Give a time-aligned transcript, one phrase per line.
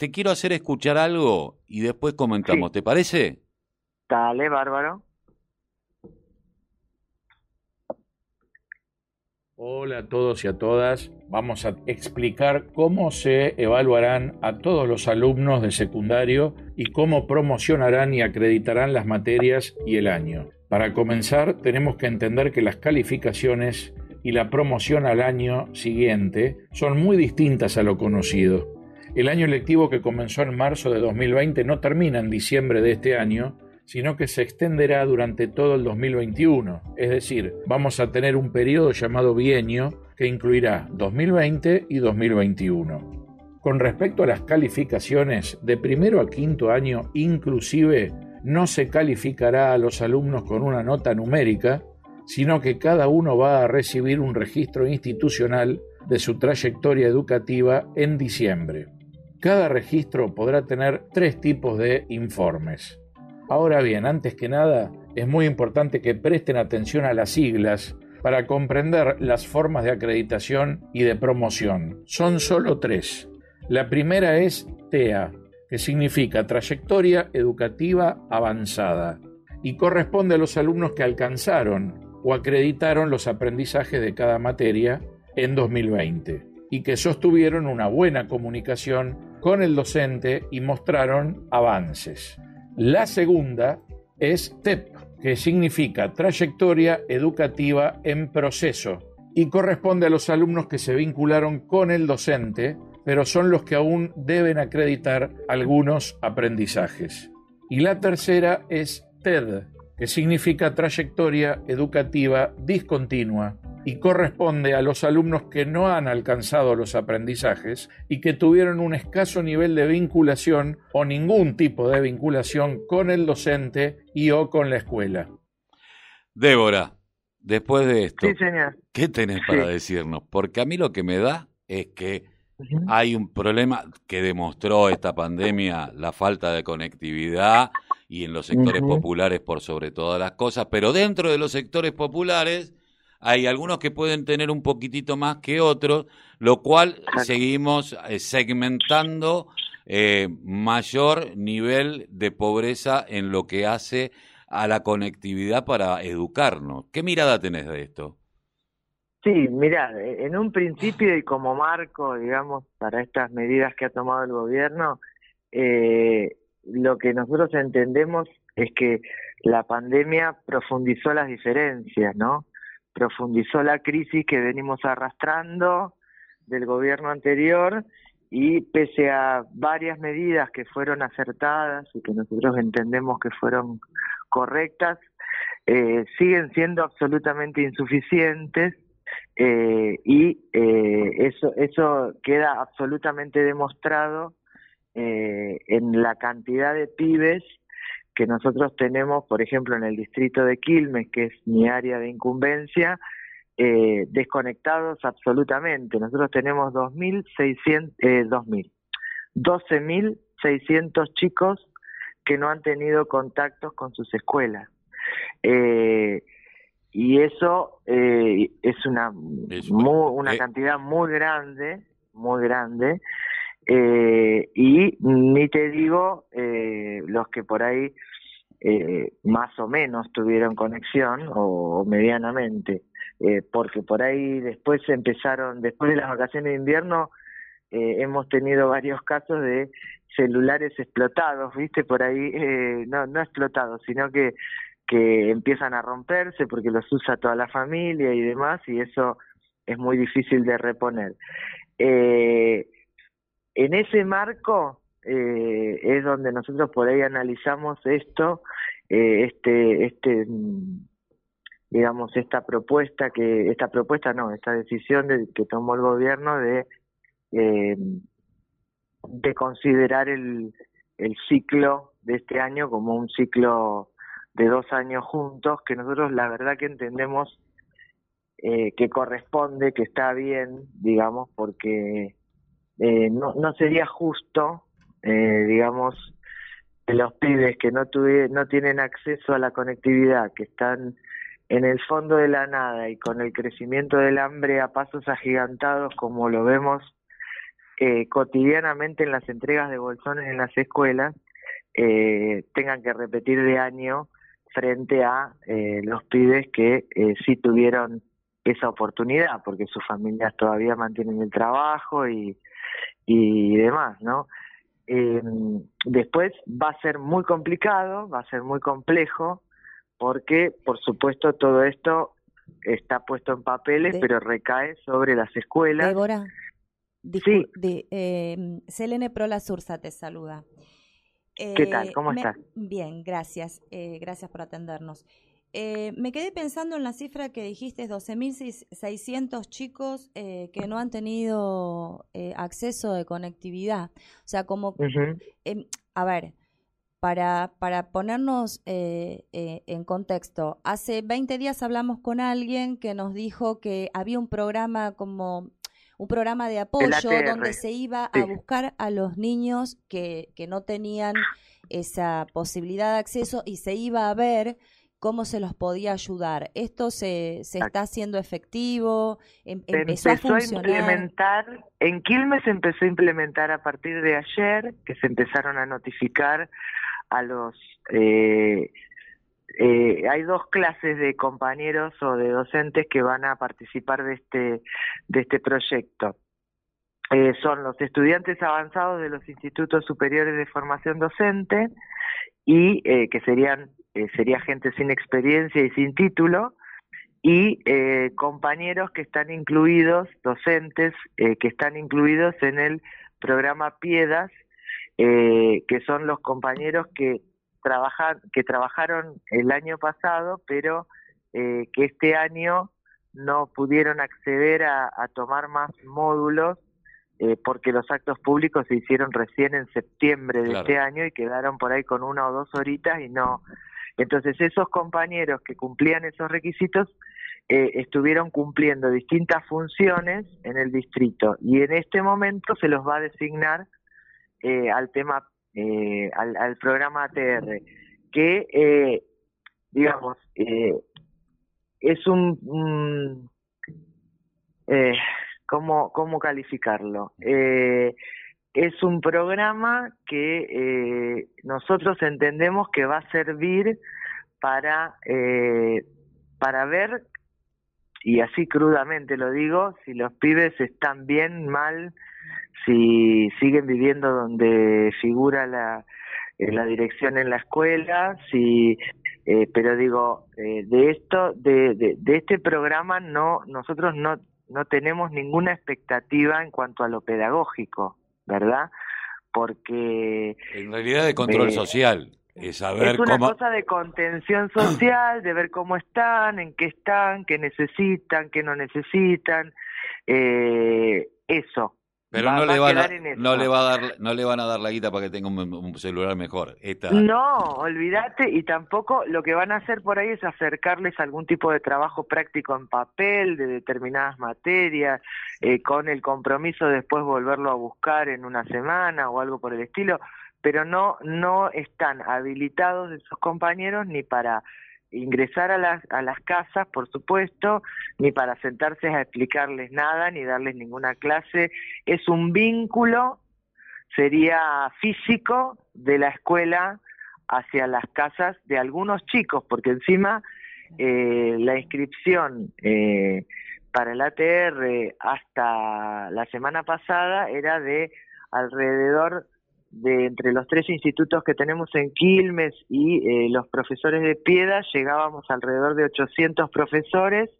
[0.00, 3.42] te quiero hacer escuchar algo y después comentamos, ¿te parece?
[4.08, 5.02] Dale, bárbaro.
[9.56, 11.10] Hola a todos y a todas.
[11.28, 18.14] Vamos a explicar cómo se evaluarán a todos los alumnos de secundario y cómo promocionarán
[18.14, 20.48] y acreditarán las materias y el año.
[20.70, 23.92] Para comenzar, tenemos que entender que las calificaciones
[24.22, 28.79] y la promoción al año siguiente son muy distintas a lo conocido.
[29.14, 33.16] El año lectivo que comenzó en marzo de 2020 no termina en diciembre de este
[33.16, 36.80] año, sino que se extenderá durante todo el 2021.
[36.96, 43.58] Es decir, vamos a tener un periodo llamado bienio que incluirá 2020 y 2021.
[43.60, 48.12] Con respecto a las calificaciones, de primero a quinto año inclusive
[48.44, 51.82] no se calificará a los alumnos con una nota numérica,
[52.26, 58.16] sino que cada uno va a recibir un registro institucional de su trayectoria educativa en
[58.16, 58.99] diciembre.
[59.40, 63.00] Cada registro podrá tener tres tipos de informes.
[63.48, 68.46] Ahora bien, antes que nada, es muy importante que presten atención a las siglas para
[68.46, 72.02] comprender las formas de acreditación y de promoción.
[72.04, 73.30] Son solo tres.
[73.70, 75.32] La primera es TEA,
[75.70, 79.20] que significa Trayectoria Educativa Avanzada,
[79.62, 85.00] y corresponde a los alumnos que alcanzaron o acreditaron los aprendizajes de cada materia
[85.34, 92.40] en 2020 y que sostuvieron una buena comunicación con el docente y mostraron avances.
[92.76, 93.80] La segunda
[94.18, 98.98] es TEP, que significa Trayectoria Educativa en Proceso,
[99.34, 103.74] y corresponde a los alumnos que se vincularon con el docente, pero son los que
[103.74, 107.30] aún deben acreditar algunos aprendizajes.
[107.68, 109.64] Y la tercera es TED,
[110.00, 116.94] que significa Trayectoria Educativa Discontinua, y corresponde a los alumnos que no han alcanzado los
[116.94, 123.10] aprendizajes y que tuvieron un escaso nivel de vinculación o ningún tipo de vinculación con
[123.10, 125.28] el docente y o con la escuela.
[126.32, 126.94] Débora,
[127.38, 128.26] después de esto,
[128.92, 130.22] ¿qué tenés para decirnos?
[130.30, 132.24] Porque a mí lo que me da es que
[132.88, 137.70] hay un problema que demostró esta pandemia, la falta de conectividad
[138.10, 141.92] y en los sectores populares por sobre todas las cosas, pero dentro de los sectores
[141.92, 142.74] populares
[143.20, 146.06] hay algunos que pueden tener un poquitito más que otros,
[146.40, 149.46] lo cual seguimos eh, segmentando
[149.86, 154.10] eh, mayor nivel de pobreza en lo que hace
[154.48, 156.86] a la conectividad para educarnos.
[156.92, 158.16] ¿Qué mirada tenés de esto?
[159.22, 164.24] Sí, mira, en un principio y como marco, digamos, para estas medidas que ha tomado
[164.24, 164.98] el gobierno,
[165.52, 166.38] eh,
[166.72, 169.00] lo que nosotros entendemos es que
[169.42, 172.44] la pandemia profundizó las diferencias, ¿no?
[172.92, 175.94] profundizó la crisis que venimos arrastrando
[176.46, 177.84] del gobierno anterior
[178.30, 183.80] y pese a varias medidas que fueron acertadas y que nosotros entendemos que fueron
[184.28, 184.98] correctas,
[185.66, 188.76] eh, siguen siendo absolutamente insuficientes
[189.36, 194.34] eh, y eh, eso, eso queda absolutamente demostrado
[194.94, 197.44] en la cantidad de pibes
[198.14, 202.08] que nosotros tenemos, por ejemplo, en el distrito de Quilmes, que es mi área de
[202.08, 202.98] incumbencia,
[203.56, 205.98] eh, desconectados absolutamente.
[205.98, 208.70] Nosotros tenemos 2.600, eh, 2.000,
[209.34, 211.66] 12.600 chicos
[212.24, 214.68] que no han tenido contactos con sus escuelas.
[215.42, 216.22] Eh,
[216.92, 223.00] y eso eh, es una, una cantidad muy grande, muy grande,
[223.66, 227.92] eh, y ni te digo eh, los que por ahí
[228.60, 232.82] eh, más o menos tuvieron conexión o, medianamente,
[233.20, 237.10] eh, porque por ahí después empezaron, después de las vacaciones de invierno,
[237.72, 239.70] hemos tenido varios casos de
[240.16, 244.34] celulares explotados, viste, por ahí, no, no explotados, sino que,
[244.88, 249.18] que empiezan a romperse porque los usa toda la familia y demás, y eso
[249.64, 251.14] es muy difícil de reponer.
[251.78, 252.66] Eh,
[253.54, 258.42] en ese marco eh, es donde nosotros por ahí analizamos esto,
[258.88, 260.86] eh, este, este, mm,
[261.70, 266.66] digamos, esta propuesta que, esta propuesta no, esta decisión de, que tomó el gobierno de,
[267.32, 267.76] eh,
[269.08, 270.52] de considerar el,
[270.98, 273.90] el ciclo de este año como un ciclo
[274.34, 277.38] de dos años juntos, que nosotros la verdad que entendemos
[278.42, 282.14] que corresponde, que está bien, digamos, porque
[282.80, 284.64] eh, no, sería justo,
[285.02, 285.94] eh, digamos,
[286.86, 287.84] que los pibes que no,
[288.30, 290.96] no tienen acceso a la conectividad, que están
[291.48, 295.94] en el fondo de la nada y con el crecimiento del hambre a pasos agigantados
[295.96, 296.82] como lo vemos
[297.80, 301.14] eh, cotidianamente en las entregas de bolsones en las escuelas
[301.74, 304.08] eh, tengan que repetir de año
[304.52, 308.02] frente a eh, los pibes que eh, sí tuvieron
[308.44, 312.36] esa oportunidad, porque sus familias todavía mantienen el trabajo y,
[313.06, 314.28] y demás, ¿no?
[314.86, 315.22] Eh,
[315.84, 319.42] después va a ser muy complicado, va a ser muy complejo,
[319.98, 322.14] porque por supuesto todo esto
[322.62, 325.88] está puesto en papeles, pero recae sobre las escuelas.
[325.88, 326.24] Débora,
[327.24, 327.46] sí.
[327.54, 330.44] de, eh, Selene Prola Sursa te saluda.
[331.34, 331.88] ¿Qué tal?
[331.88, 332.36] Eh, ¿Cómo estás?
[332.54, 333.62] Bien, gracias.
[333.70, 335.06] Eh, gracias por atendernos.
[335.52, 342.06] Eh, me quedé pensando en la cifra que dijiste, 12.600 chicos que no han tenido
[342.36, 343.90] acceso de conectividad.
[343.96, 344.76] O sea, como,
[345.44, 346.34] em, a ver,
[347.00, 353.90] para, para ponernos en contexto, hace 20 días hablamos con alguien que nos dijo que
[353.94, 355.50] había un programa como
[356.00, 360.62] un programa de apoyo donde se iba a buscar a los niños que, que no
[360.62, 361.14] tenían
[361.68, 364.56] esa posibilidad de acceso y se iba a ver
[365.00, 366.50] cómo se los podía ayudar.
[366.54, 369.18] ¿Esto se, se está haciendo efectivo?
[369.44, 370.68] Em, empezó, a, funcionar?
[370.68, 371.46] implementar,
[371.80, 376.48] en Quilmes se empezó a implementar a partir de ayer, que se empezaron a notificar
[377.08, 377.56] a los
[377.90, 378.70] eh,
[379.58, 384.62] eh, hay dos clases de compañeros o de docentes que van a participar de este,
[385.08, 386.16] de este proyecto.
[387.10, 391.68] Eh, son los estudiantes avanzados de los institutos superiores de formación docente
[392.44, 393.70] y eh, que serían
[394.04, 396.54] eh, sería gente sin experiencia y sin título
[397.22, 402.82] y eh, compañeros que están incluidos docentes que están incluidos en el
[403.20, 404.30] programa Piedas
[404.96, 407.22] que son los compañeros que
[407.62, 410.86] trabajar, que trabajaron el año pasado, pero
[411.32, 412.70] eh, que este año
[413.12, 416.58] no pudieron acceder a, tomar más módulos
[417.18, 421.58] eh, porque los actos públicos se hicieron recién en septiembre de este año y quedaron
[421.58, 423.42] por ahí con una o dos horitas y no.
[424.00, 426.88] Entonces esos compañeros que cumplían esos requisitos
[427.48, 432.96] eh, estuvieron cumpliendo distintas funciones en el distrito y en este momento se los va
[432.96, 433.66] a designar
[434.72, 435.22] al tema
[435.54, 437.60] eh, al, programa ATR,
[438.12, 439.02] que, eh,
[439.70, 440.74] digamos, eh,
[441.80, 443.28] es un...
[444.66, 444.94] eh,
[445.46, 447.14] ¿cómo, ¿Cómo calificarlo?
[448.54, 453.78] Es un programa que nosotros entendemos que va a servir
[454.40, 454.96] para,
[456.38, 457.04] para ver,
[458.02, 461.92] y así crudamente lo digo, si los pibes están bien, mal,
[462.64, 465.84] si siguen viviendo donde figura la,
[466.38, 468.78] eh, la dirección en la escuela, si,
[469.26, 474.16] eh, pero digo, eh, de esto, de, de, este programa no, nosotros no,
[474.48, 477.96] no tenemos ninguna expectativa en cuanto a lo pedagógico,
[478.30, 478.70] ¿verdad?
[479.32, 480.36] Porque...
[480.54, 482.12] En realidad de control social.
[482.34, 487.24] Es, saber es una cosa de contención social, de ver cómo están, en qué están,
[487.24, 489.52] qué necesitan, qué no necesitan.
[490.06, 491.74] Eh, eso,
[492.10, 494.58] pero no, le van a, no le va a dar, no le van a dar
[494.58, 496.56] la guita para que tenga un, celular mejor.
[496.90, 501.52] No, olvídate, y tampoco lo que van a hacer por ahí es acercarles algún tipo
[501.52, 505.00] de trabajo práctico en papel de determinadas materias,
[505.40, 509.52] eh, con el compromiso de después volverlo a buscar en una semana o algo por
[509.52, 510.00] el estilo,
[510.40, 514.42] pero no, no están habilitados esos compañeros ni para
[514.92, 517.62] ingresar a las, a las casas, por supuesto,
[517.98, 521.50] ni para sentarse a explicarles nada, ni darles ninguna clase.
[521.86, 523.20] Es un vínculo,
[523.94, 524.40] sería
[524.80, 526.80] físico, de la escuela
[527.28, 530.22] hacia las casas de algunos chicos, porque encima
[530.78, 533.26] eh, la inscripción eh,
[533.72, 537.92] para el ATR hasta la semana pasada era de
[538.32, 539.26] alrededor
[539.70, 544.62] de entre los tres institutos que tenemos en Quilmes y eh, los profesores de Piedra,
[544.74, 547.30] llegábamos alrededor de 800 profesores,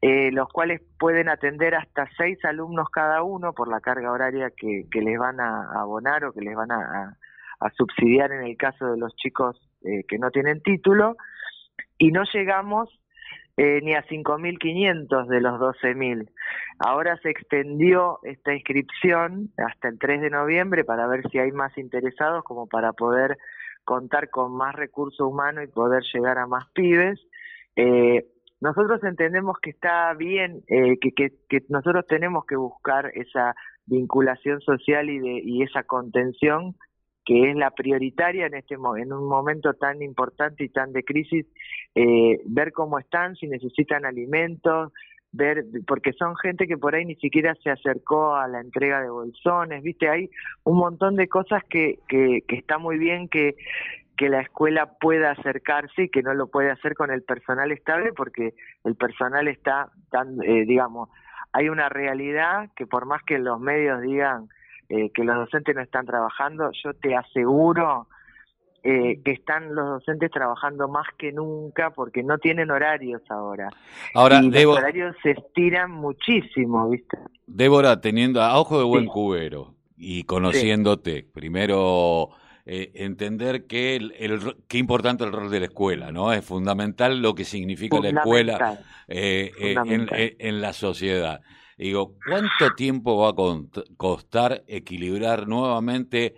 [0.00, 4.86] eh, los cuales pueden atender hasta seis alumnos cada uno por la carga horaria que,
[4.90, 7.16] que les van a abonar o que les van a,
[7.60, 11.16] a, subsidiar en el caso de los chicos eh, que no tienen título,
[11.98, 12.90] y no llegamos
[13.56, 16.30] eh, ni a 5.500 de los 12.000.
[16.78, 21.76] Ahora se extendió esta inscripción hasta el 3 de noviembre para ver si hay más
[21.78, 23.38] interesados como para poder
[23.84, 27.18] contar con más recurso humano y poder llegar a más pibes.
[27.76, 28.26] Eh,
[28.60, 33.54] nosotros entendemos que está bien, eh, que, que, que, nosotros tenemos que buscar esa
[33.86, 36.74] vinculación social y, de, y esa contención
[37.26, 41.44] que es la prioritaria en este en un momento tan importante y tan de crisis,
[41.94, 44.92] eh, ver cómo están, si necesitan alimentos,
[45.32, 49.10] ver, porque son gente que por ahí ni siquiera se acercó a la entrega de
[49.10, 50.30] bolsones, viste, hay
[50.62, 53.56] un montón de cosas que, que, que está muy bien que,
[54.16, 58.12] que la escuela pueda acercarse y que no lo puede hacer con el personal estable
[58.12, 58.54] porque
[58.84, 61.10] el personal está tan, eh, digamos,
[61.52, 64.48] hay una realidad que por más que los medios digan
[64.88, 68.08] eh, que los docentes no están trabajando, yo te aseguro
[68.88, 73.68] eh, que están los docentes trabajando más que nunca porque no tienen horarios ahora.
[74.14, 77.18] Ahora, y los horarios se estiran muchísimo, ¿viste?
[77.48, 82.28] Débora, teniendo a ojo de buen cubero y conociéndote, primero
[82.64, 86.32] eh, entender que el, qué importante el rol de la escuela, ¿no?
[86.32, 88.78] Es fundamental lo que significa la escuela
[89.08, 91.40] eh, en, en la sociedad.
[91.76, 96.34] Digo, ¿cuánto tiempo va a costar equilibrar nuevamente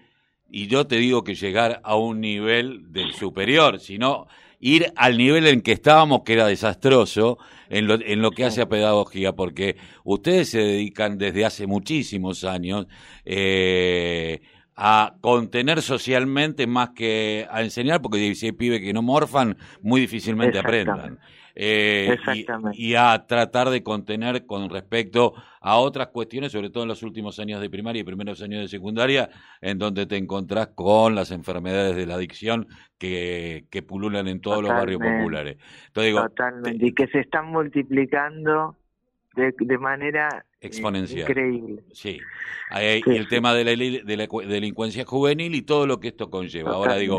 [0.50, 4.26] y yo te digo que llegar a un nivel del superior, sino
[4.60, 8.62] ir al nivel en que estábamos, que era desastroso, en lo, en lo que hace
[8.62, 12.86] a pedagogía, porque ustedes se dedican desde hace muchísimos años
[13.24, 14.40] eh,
[14.74, 20.00] a contener socialmente más que a enseñar, porque si hay pibes que no morfan, muy
[20.00, 21.18] difícilmente aprendan.
[21.60, 22.16] Eh,
[22.74, 27.40] y, a tratar de contener con respecto a otras cuestiones, sobre todo en los últimos
[27.40, 29.28] años de primaria y primeros años de secundaria,
[29.60, 34.62] en donde te encontrás con las enfermedades de la adicción que, que pululan en todos
[34.62, 35.56] los barrios populares.
[35.92, 38.76] Totalmente, y que se están multiplicando
[39.34, 40.28] de, de manera
[40.60, 41.28] eh, exponencial.
[41.28, 41.82] Increíble.
[41.92, 42.20] Sí.
[42.70, 46.74] Hay, el tema de la, de la delincuencia juvenil y todo lo que esto conlleva.
[46.74, 47.18] Ahora digo,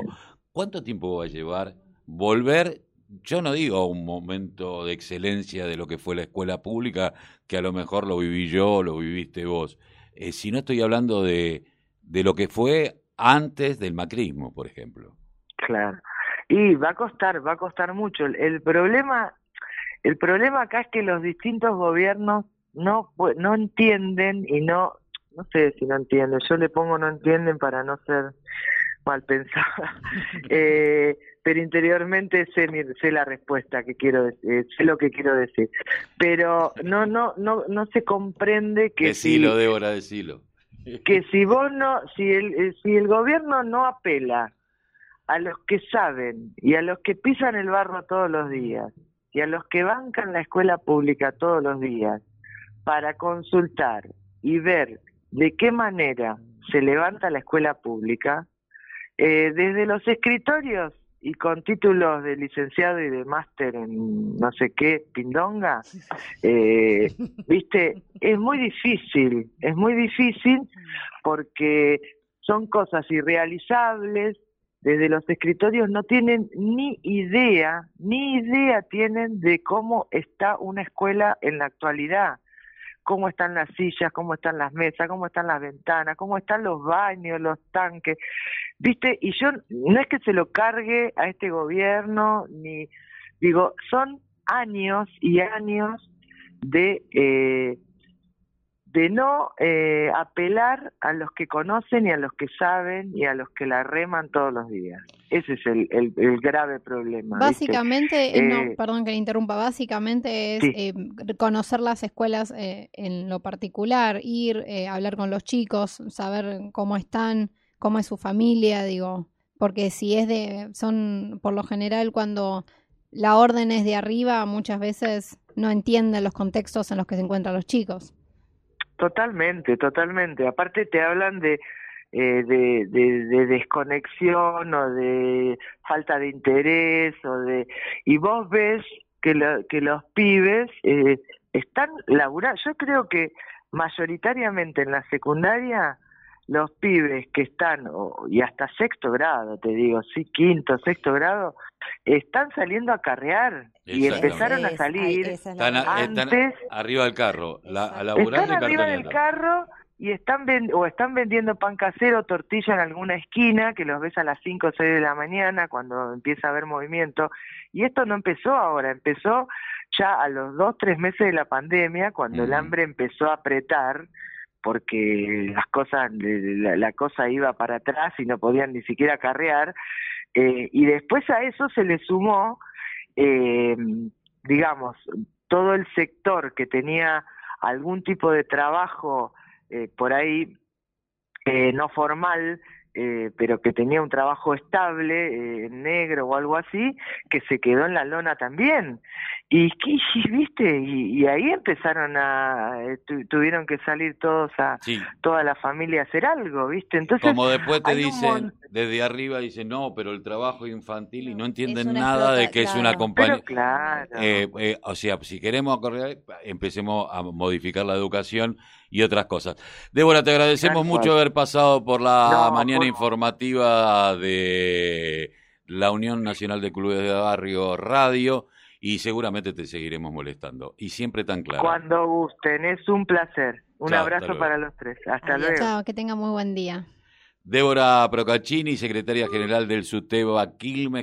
[0.54, 2.82] ¿cuánto tiempo va a llevar volver
[3.24, 7.14] yo no digo un momento de excelencia de lo que fue la escuela pública,
[7.48, 9.78] que a lo mejor lo viví yo lo viviste vos,
[10.14, 11.64] eh, sino estoy hablando de,
[12.02, 15.16] de lo que fue antes del macrismo, por ejemplo.
[15.58, 15.98] Claro.
[16.48, 18.26] Y va a costar, va a costar mucho.
[18.26, 19.34] El, problema,
[20.04, 24.94] el problema acá es que los distintos gobiernos no no entienden y no
[25.36, 26.40] no sé si no entienden.
[26.48, 28.34] Yo le pongo no entienden para no ser
[29.10, 30.00] mal pensada.
[30.50, 32.68] eh, pero interiormente sé,
[33.02, 35.70] sé la respuesta que quiero decir, eh, sé lo que quiero decir.
[36.18, 40.42] Pero no no no no se comprende que decilo, si, Débora, decilo.
[41.06, 44.54] Que si vos no si el eh, si el gobierno no apela
[45.28, 48.94] a los que saben y a los que pisan el barro todos los días
[49.32, 52.22] y a los que bancan la escuela pública todos los días
[52.84, 54.08] para consultar
[54.42, 55.00] y ver
[55.32, 56.38] de qué manera
[56.72, 58.48] se levanta la escuela pública,
[59.22, 64.70] eh, desde los escritorios y con títulos de licenciado y de máster en no sé
[64.70, 65.82] qué, pindonga,
[66.42, 67.12] eh,
[67.48, 70.62] viste, es muy difícil, es muy difícil
[71.22, 72.00] porque
[72.40, 74.38] son cosas irrealizables,
[74.80, 81.38] desde los escritorios no tienen ni idea, ni idea tienen de cómo está una escuela
[81.42, 82.40] en la actualidad
[83.10, 86.84] cómo están las sillas, cómo están las mesas, cómo están las ventanas, cómo están los
[86.84, 88.20] baños, los tanques,
[88.78, 89.18] ¿viste?
[89.20, 92.88] Y yo no es que se lo cargue a este gobierno, ni
[93.42, 96.08] digo, son años y años
[96.62, 97.80] de eh,
[98.92, 103.36] de no eh, apelar a los que conocen y a los que saben y a
[103.36, 105.02] los que la reman todos los días.
[105.30, 107.38] Ese es el, el, grave problema.
[107.38, 110.94] Básicamente, eh, no, perdón que le interrumpa, básicamente es eh,
[111.38, 118.00] conocer las escuelas en lo particular, ir, hablar con los chicos, saber cómo están, cómo
[118.00, 119.28] es su familia, digo,
[119.60, 122.66] porque si es de, son por lo general cuando
[123.12, 127.22] la orden es de arriba, muchas veces no entienden los contextos en los que se
[127.22, 128.14] encuentran los chicos.
[129.00, 130.46] Totalmente, totalmente.
[130.46, 131.58] Aparte te hablan de,
[132.12, 137.66] eh, de, de, desconexión o de falta de interés o de
[138.04, 138.84] y vos ves
[139.22, 141.18] que, que los pibes eh,
[141.54, 142.60] están laburando.
[142.66, 143.32] Yo creo que
[143.72, 145.98] mayoritariamente en la secundaria
[146.50, 147.88] los pibes que están,
[148.28, 151.54] y hasta sexto grado, te digo, sí, quinto, sexto grado,
[152.06, 158.02] están saliendo a carrear y empezaron a salir están, antes, arriba del carro, la, a
[158.16, 159.68] están arriba del carro
[160.00, 164.24] y están o están vendiendo pan casero, tortilla en alguna esquina, que los ves a
[164.24, 167.30] las 5 o 6 de la mañana cuando empieza a haber movimiento.
[167.74, 169.48] Y esto no empezó ahora, empezó
[170.00, 174.08] ya a los dos, tres meses de la pandemia, cuando el hambre empezó a apretar,
[174.62, 179.74] porque las cosas, la, cosa iba para atrás y no podían ni siquiera carrear,
[180.34, 182.60] eh, y después a eso se le sumó,
[183.16, 183.76] eh,
[184.44, 184.98] digamos,
[185.48, 187.26] todo el sector que tenía
[187.62, 189.34] algún tipo de trabajo
[189.70, 190.56] eh, por ahí
[191.74, 192.62] no formal,
[192.96, 196.98] eh, pero que tenía un trabajo estable, eh, negro o algo así,
[197.30, 199.00] que se quedó en la lona también.
[199.48, 199.72] Y,
[200.30, 204.80] viste, y, ahí empezaron a, eh, tuvieron que salir todos a,
[205.22, 206.98] toda la familia a hacer algo, viste.
[206.98, 211.46] Entonces, como después te dicen, desde arriba dicen, no, pero el trabajo infantil y no
[211.46, 213.40] entienden nada de que es una compañía.
[213.42, 214.10] Claro.
[214.84, 218.58] o sea, si queremos correr, empecemos a modificar la educación
[218.90, 219.56] y otras cosas.
[219.92, 225.34] Débora, te agradecemos mucho haber pasado por la mañana informativa de
[225.66, 228.48] la Unión Nacional de Clubes de Barrio Radio
[228.80, 230.74] y seguramente te seguiremos molestando.
[230.78, 231.64] Y siempre tan claro.
[231.64, 233.64] Cuando gusten, es un placer.
[233.78, 234.98] Un abrazo para los tres.
[235.08, 235.56] Hasta luego.
[235.58, 236.86] Chao, que tenga muy buen día.
[237.44, 240.98] Débora Procaccini, secretaria general del SUTEBA Quilmes.